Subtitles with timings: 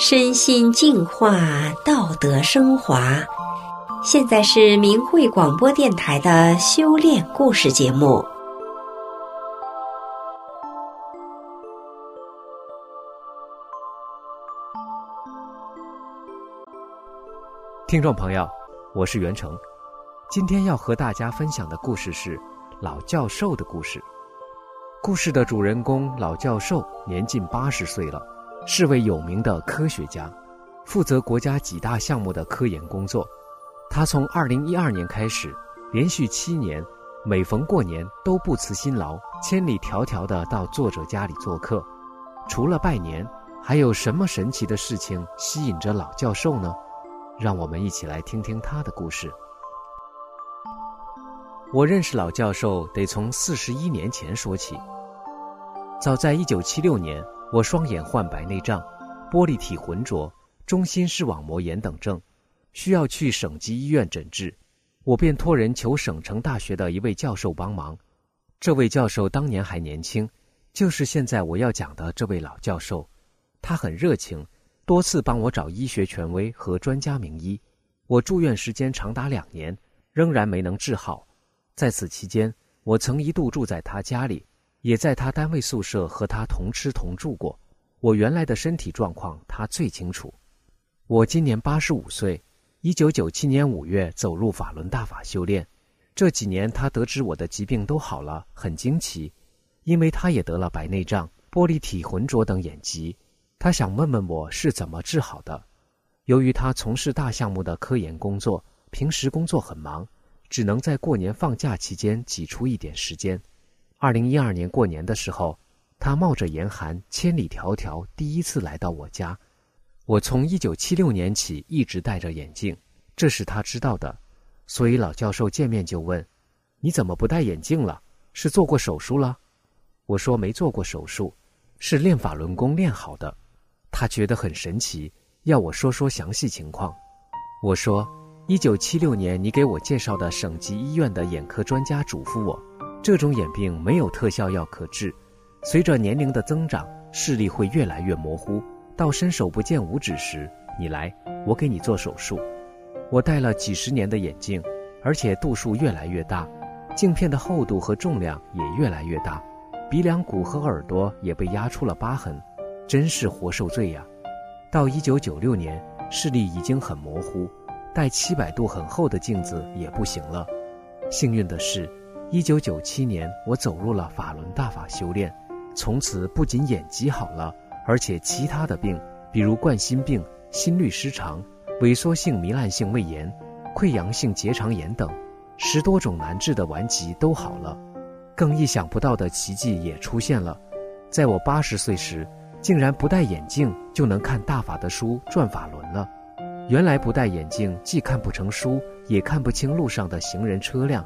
[0.00, 1.40] 身心净化，
[1.84, 3.18] 道德升华。
[4.04, 8.24] 现在是明慧广播电台的修炼故事节目。
[17.88, 18.48] 听众朋友，
[18.94, 19.58] 我是袁成，
[20.30, 22.40] 今天要和大家分享的故事是
[22.80, 24.00] 老教授的故事。
[25.02, 28.37] 故事的主人公老教授年近八十岁了。
[28.70, 30.30] 是位有名的科学家，
[30.84, 33.26] 负责国家几大项目的科研工作。
[33.88, 35.56] 他从2012年开始，
[35.90, 36.84] 连续七年，
[37.24, 41.82] 每逢过年都不辞辛劳，千里迢迢地到作者家里做客。
[42.46, 43.26] 除了拜年，
[43.62, 46.74] 还有什么神奇的事情吸引着老教授呢？
[47.38, 49.32] 让我们一起来听听他的故事。
[51.72, 54.78] 我认识老教授得从四十一年前说起。
[56.02, 57.24] 早在1976年。
[57.50, 58.78] 我双眼患白内障、
[59.30, 60.30] 玻璃体浑浊、
[60.66, 62.20] 中心视网膜炎等症，
[62.74, 64.54] 需要去省级医院诊治。
[65.02, 67.96] 我便托人求省城大学的一位教授帮忙。
[68.60, 70.28] 这位教授当年还年轻，
[70.74, 73.08] 就是现在我要讲的这位老教授。
[73.62, 74.46] 他很热情，
[74.84, 77.58] 多次帮我找医学权威和专家名医。
[78.06, 79.74] 我住院时间长达两年，
[80.12, 81.26] 仍然没能治好。
[81.74, 84.44] 在此期间，我曾一度住在他家里。
[84.82, 87.58] 也在他单位宿舍和他同吃同住过，
[88.00, 90.32] 我原来的身体状况他最清楚。
[91.06, 92.42] 我今年八十五岁，
[92.80, 95.66] 一九九七年五月走入法轮大法修炼，
[96.14, 99.32] 这几年他得知我的疾病都好了，很惊奇，
[99.84, 103.16] 因为他也得了白内障、玻璃体浑浊等眼疾，
[103.58, 105.64] 他想问问我是怎么治好的。
[106.26, 110.06] 由于他从事大项目的科研工作，平时工作很忙，
[110.48, 113.40] 只能在过年放假期间挤出一点时间。
[114.00, 115.58] 二零一二年过年的时候，
[115.98, 119.36] 他冒着严寒，千里迢迢第一次来到我家。
[120.06, 122.76] 我从一九七六年起一直戴着眼镜，
[123.16, 124.16] 这是他知道的。
[124.68, 126.24] 所以老教授见面就问
[126.78, 128.00] ：“你怎么不戴眼镜了？
[128.34, 129.36] 是做过手术了？”
[130.06, 131.34] 我说：“没做过手术，
[131.80, 133.36] 是练法轮功练好的。”
[133.90, 135.12] 他觉得很神奇，
[135.42, 136.94] 要我说说详细情况。
[137.64, 138.08] 我说
[138.46, 142.56] ：“一九七六年你给我介绍的省级医院的眼科专家嘱咐我。”
[143.00, 145.14] 这种眼病没有特效药可治，
[145.62, 148.62] 随着年龄的增长，视力会越来越模糊，
[148.96, 151.14] 到伸手不见五指时，你来，
[151.46, 152.38] 我给你做手术。
[153.10, 154.62] 我戴了几十年的眼镜，
[155.02, 156.46] 而且度数越来越大，
[156.94, 159.42] 镜片的厚度和重量也越来越大，
[159.88, 162.38] 鼻梁骨和耳朵也被压出了疤痕，
[162.86, 164.04] 真是活受罪呀！
[164.70, 167.48] 到一九九六年，视力已经很模糊，
[167.94, 170.46] 戴七百度很厚的镜子也不行了。
[171.10, 171.90] 幸运的是，
[172.30, 175.34] 一九九七年，我走入了法轮大法修炼，
[175.74, 177.54] 从此不仅眼疾好了，
[177.86, 179.00] 而且其他的病，
[179.32, 181.42] 比如冠心病、心律失常、
[181.80, 183.32] 萎缩性糜烂性胃炎、
[183.74, 185.08] 溃疡性结肠炎等
[185.56, 187.74] 十多种难治的顽疾都好了。
[188.36, 190.60] 更意想不到的奇迹也出现了，
[191.08, 192.28] 在我八十岁时，
[192.60, 196.06] 竟然不戴眼镜就能看大法的书转法轮了。
[196.68, 201.02] 原来不戴眼镜既看不成书，也看不清路上的行人车辆。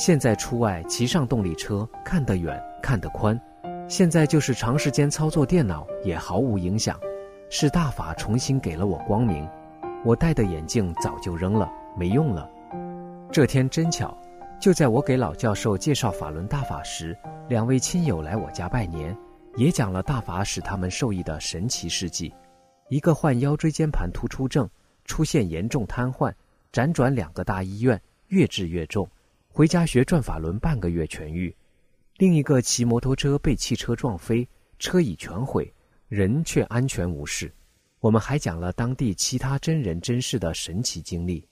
[0.00, 3.38] 现在出外骑上动力车，看得远，看得宽。
[3.86, 6.98] 现在就是长时间操作电脑也毫无影响，
[7.50, 9.46] 是大法重新给了我光明。
[10.02, 12.48] 我戴的眼镜早就扔了，没用了。
[13.30, 14.16] 这天真巧，
[14.58, 17.14] 就在我给老教授介绍法轮大法时，
[17.46, 19.14] 两位亲友来我家拜年，
[19.56, 22.32] 也讲了大法使他们受益的神奇事迹。
[22.88, 24.66] 一个患腰椎间盘突出症，
[25.04, 26.32] 出现严重瘫痪，
[26.72, 29.06] 辗转两个大医院，越治越重。
[29.52, 31.54] 回家学转法轮，半个月痊愈。
[32.18, 35.70] 另一个骑摩托车被汽车撞飞，车已全毁，
[36.08, 37.52] 人却安全无事。
[37.98, 41.44] 我们还讲了当地其他真人真事的神奇经历。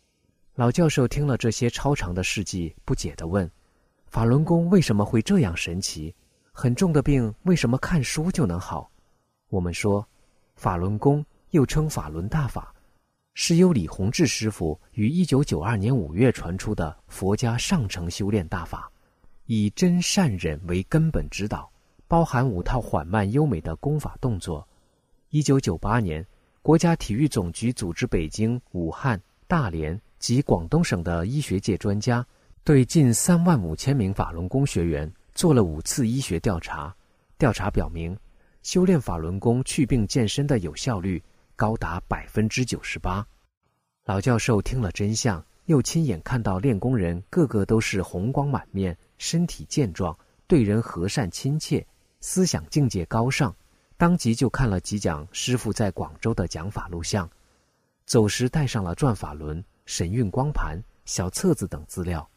[0.55, 3.51] 老教授听了这些超长的事迹，不解地问
[4.07, 6.15] ：“法轮功为什么会这样神奇？
[6.53, 8.89] 很重的病为什么看书就能好？”
[9.51, 10.07] 我们说，
[10.55, 12.73] 法轮功又称法轮大法。
[13.41, 18.91] 是由李洪志师傅于一九九二年五月传出的佛家上乘修炼大法，
[19.47, 21.71] 以真善忍为根本指导，
[22.09, 24.67] 包含五套缓慢优美的功法动作。
[25.31, 26.27] 一九九八年，
[26.63, 32.27] 国家体育总局组织北京、武汉、大连及广东省的医学界专家，
[32.65, 36.93] 对近三万五千名法轮功学员做了五次医学调查。
[37.39, 38.19] 调查表明，
[38.65, 41.23] 修炼法轮功去病健身的有效率。
[41.59, 43.27] 高达百分之九十八。
[44.05, 50.17] 老教授听了真相，又亲眼看到练功人个个都是红光满面，身体健壮，
[50.47, 51.85] 对人和善亲切，
[52.21, 53.53] 思想境界高尚，
[53.97, 57.29] 当即就看了几讲师傅在广州的讲法录像，
[58.07, 62.31] 走时带上了转法轮、神韵光盘、小册子等资料。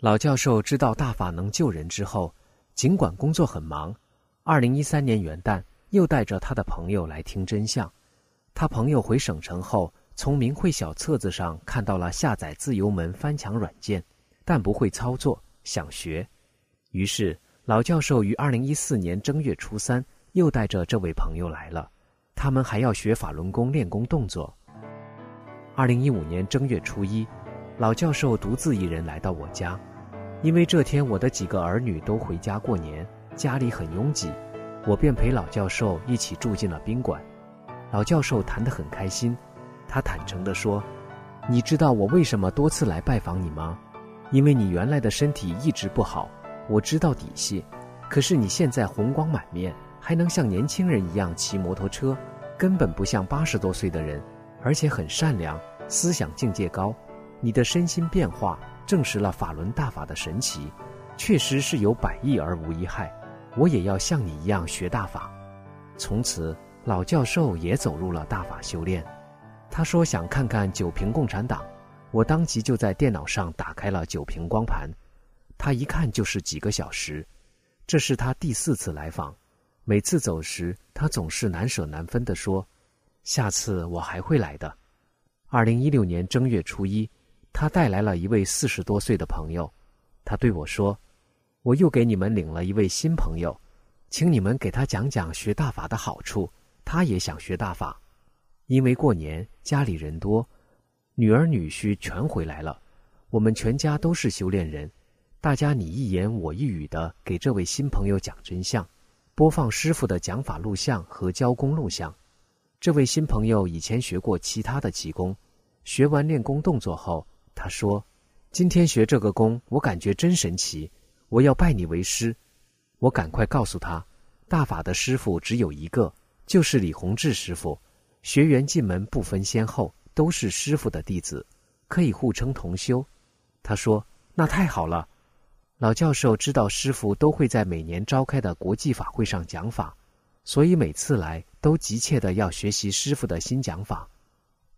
[0.00, 2.34] 老教授知道大法能救人之后，
[2.74, 3.94] 尽管工作很忙，
[4.42, 7.92] 二零一三年元旦又带着他的朋友来听真相。
[8.54, 14.02] 他朋友回省城后，从明慧小册子上看到了下载自由门翻墙软件，
[14.44, 16.26] 但不会操作，想学。
[16.92, 20.04] 于是老教授于二零一四年正月初三。
[20.34, 21.88] 又带着这位朋友来了，
[22.34, 24.52] 他们还要学法轮功练功动作。
[25.76, 27.24] 二零一五年正月初一，
[27.78, 29.78] 老教授独自一人来到我家，
[30.42, 33.06] 因为这天我的几个儿女都回家过年，
[33.36, 34.28] 家里很拥挤，
[34.88, 37.22] 我便陪老教授一起住进了宾馆。
[37.94, 39.38] 老教授谈得很开心，
[39.86, 40.82] 他坦诚地说
[41.48, 43.78] ：“你知道我为什么多次来拜访你吗？
[44.32, 46.28] 因为你原来的身体一直不好，
[46.68, 47.64] 我知道底细，
[48.10, 52.14] 可是你现在红光满面。”还能像年轻人一样骑摩托车，
[52.58, 54.20] 根本不像八十多岁的人，
[54.60, 56.92] 而且很善良，思想境界高。
[57.40, 60.70] 你的身心变化证实了法轮大法的神奇，
[61.16, 63.10] 确实是有百益而无一害。
[63.56, 65.32] 我也要像你一样学大法。
[65.96, 69.04] 从此，老教授也走入了大法修炼。
[69.70, 71.64] 他说想看看九瓶共产党，
[72.10, 74.88] 我当即就在电脑上打开了九瓶光盘，
[75.56, 77.26] 他一看就是几个小时。
[77.86, 79.34] 这是他第四次来访。
[79.84, 82.66] 每次走时，他总是难舍难分地说
[83.24, 84.74] ：“下次我还会来的。”
[85.48, 87.08] 二零一六年正月初一，
[87.52, 89.70] 他带来了一位四十多岁的朋友。
[90.24, 90.98] 他对我说
[91.62, 93.58] ：“我又给你们领了一位新朋友，
[94.08, 96.50] 请你们给他讲讲学大法的好处。
[96.84, 98.00] 他也想学大法，
[98.66, 100.48] 因为过年家里人多，
[101.14, 102.80] 女儿女婿全回来了，
[103.30, 104.90] 我们全家都是修炼人，
[105.40, 108.86] 大家你一言我一语的给这位新朋友讲真相。”
[109.36, 112.14] 播放师傅的讲法录像和教功录像。
[112.78, 115.36] 这位新朋友以前学过其他的奇功，
[115.82, 118.06] 学完练功动作后，他说
[118.52, 120.88] ：“今天学这个功，我感觉真神奇，
[121.28, 122.36] 我要拜你为师。”
[123.00, 124.06] 我赶快告诉他，
[124.46, 126.14] 大法的师傅只有一个，
[126.46, 127.78] 就是李洪志师傅。
[128.22, 131.44] 学员进门不分先后，都是师傅的弟子，
[131.88, 133.04] 可以互称同修。
[133.62, 134.04] 他说
[134.34, 135.06] ：“那太好了。”
[135.76, 139.94] 老教授知道师傅都会在每年召开的国际法会上讲法，
[140.44, 144.08] 所以每次来都急切地要学习师傅的新讲法。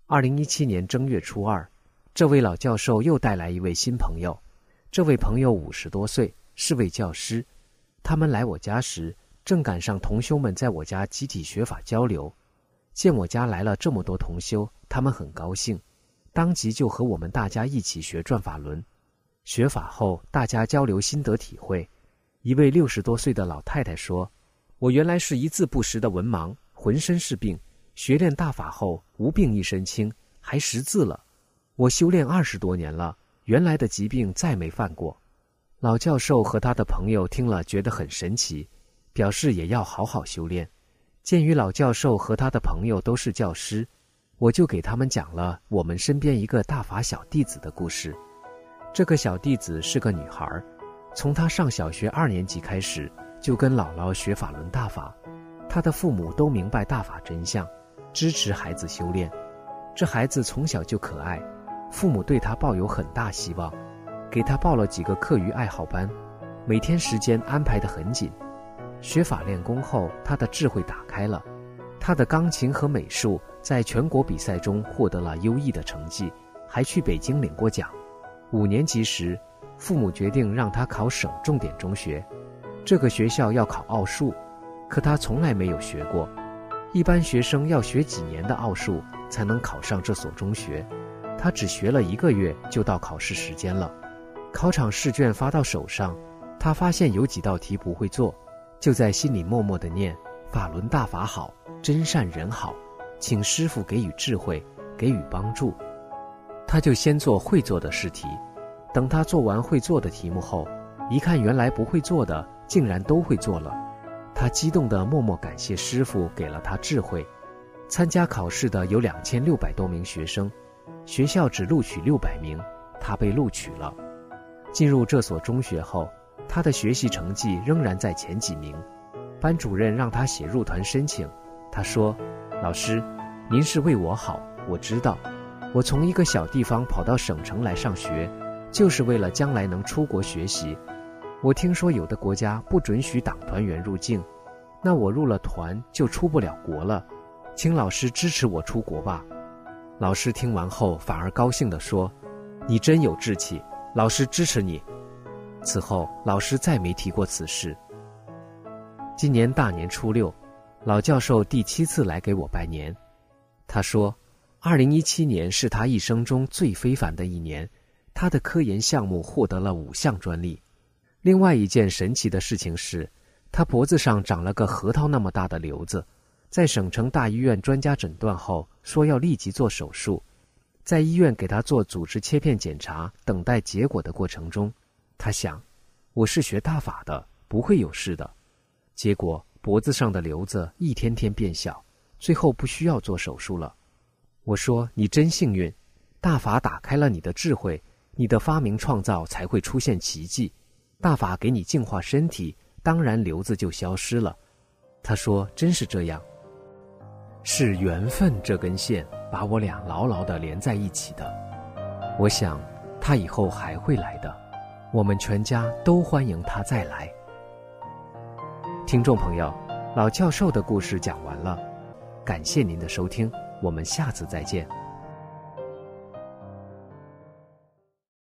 [0.07, 1.69] 二零一七年正月初二，
[2.15, 4.37] 这位老教授又带来一位新朋友。
[4.91, 7.45] 这位朋友五十多岁，是位教师。
[8.03, 9.15] 他们来我家时，
[9.47, 12.35] 正赶上同修们在我家集体学法交流。
[12.93, 15.81] 见我家来了这么多同修，他们很高兴，
[16.33, 18.85] 当即就和我们大家一起学转法轮。
[19.45, 21.89] 学法后，大家交流心得体会。
[22.43, 24.29] 一位六十多岁的老太太说
[24.81, 27.57] ：“我原来是一字不识的文盲，浑身是病。
[27.95, 31.23] 学练大法后，无病一身轻，还识字了。
[31.77, 35.17] 我修炼二十多年了，原来的疾病再没犯过。”
[35.79, 38.69] 老教授和他的朋友听了，觉得很神奇，
[39.17, 40.69] 表示也要好好修炼。
[41.23, 43.89] 鉴于老教授和他的朋友都是教师，
[44.37, 48.15] 我就给他们讲了我们身边一个大法小弟子的故事。
[48.93, 50.47] 这个小弟子是个女孩，
[51.15, 55.17] 从她上小学二年级开始就跟姥姥学法轮大法，
[55.67, 57.67] 她的父母都明白大法真相，
[58.13, 59.31] 支持孩子修炼。
[59.95, 61.43] 这孩子从小就可爱，
[61.91, 63.73] 父母对她抱有很大希望，
[64.31, 66.07] 给她报了几个课余爱好班，
[66.67, 68.31] 每天时间安排得很紧。
[69.01, 71.43] 学法练功后，他的智慧打开了，
[72.01, 76.33] 他的钢琴和美术在全国比赛中获得了优异的成绩，
[76.69, 77.89] 还去北京领过奖。
[78.53, 79.39] 五年级时，
[79.79, 82.25] 父母决定让他考省重点中学。
[82.85, 84.33] 这个学校要考奥数，
[84.89, 86.29] 可他从来没有学过。
[86.93, 90.87] 一般学生要学几年的奥数才能考上这所中学，
[91.37, 93.93] 他只学了一个月就到考试时间了。
[94.53, 96.17] 考场试卷发到手上，
[96.59, 98.35] 他发现有几道题不会做，
[98.81, 100.17] 就在心里默默的念
[100.51, 101.53] ：“法轮大法好，
[101.83, 102.75] 真善人好，
[103.19, 104.65] 请师傅给予智慧，
[104.97, 105.75] 给予帮助。”
[106.69, 108.27] 他就先做会做的试题，
[108.93, 110.67] 等他做完会做的题目后，
[111.11, 113.73] 一看原来不会做的竟然都会做了，
[114.35, 117.27] 他激动的默默感谢师傅给了他智慧。
[117.89, 120.51] 参加考试的有两千六百多名学生，
[121.05, 122.61] 学校只录取六百名，
[123.01, 123.95] 他被录取了。
[124.73, 126.11] 进入这所中学后，
[126.49, 128.75] 他的学习成绩仍然在前几名。
[129.41, 131.29] 班主任让他写入团申请，
[131.71, 132.17] 他说
[132.63, 133.03] ：“老师，
[133.51, 135.19] 您是为我好，我知道。”
[135.75, 138.31] 我从一个小地方跑到省城来上学，
[138.71, 140.77] 就是为了将来能出国学习。
[141.43, 144.25] 我听说有的国家不准许党团员入境，
[144.83, 147.05] 那我入了团就出不了国了，
[147.55, 149.23] 请老师支持我出国吧。”
[149.99, 152.11] 老师听完后反而高兴地说
[152.67, 153.63] ：“你真有志气，
[153.95, 154.83] 老师支持你。”
[155.67, 157.77] 此后，老师再没提过此事。
[159.19, 160.33] 今年大年初六，
[160.85, 162.95] 老教授第七次来给我拜年。
[163.67, 164.15] 他说
[164.63, 167.69] ：“二零一七年是他一生中最非凡的一年，
[168.15, 170.63] 他的科研项目获得了五项专利。
[171.21, 173.11] 另外一件神奇的事情是，
[173.51, 176.07] 他脖子上长了个核桃那么大的瘤子。”
[176.49, 180.23] 在省城大医院专家诊断后，说要立即做手术。
[180.85, 184.73] 在医院给他做组织切片检查、等待结果的过程中，
[185.19, 185.63] 他想
[186.15, 188.29] ：“我是学大法的，不会有事的。”
[188.95, 191.85] 结果脖子上的瘤子一天天变小，
[192.19, 193.75] 最后不需要做手术了。
[194.45, 195.73] 我说：“你真幸运，
[196.21, 197.83] 大法打开了你的智慧，
[198.13, 200.53] 你的发明创造才会出现奇迹。
[201.01, 204.37] 大法给你净化身体，当然瘤子就消失了。”
[205.03, 206.23] 他说：“真是这样。”
[207.43, 211.33] 是缘分这根线把我俩牢牢地连在一起的。
[212.19, 212.61] 我想，
[213.01, 214.35] 他以后还会来的，
[214.93, 217.11] 我们全家都欢迎他再来。
[218.87, 219.53] 听众朋友，
[219.95, 221.59] 老教授的故事讲完了，
[222.25, 223.31] 感谢您的收听，
[223.63, 224.67] 我们下次再见。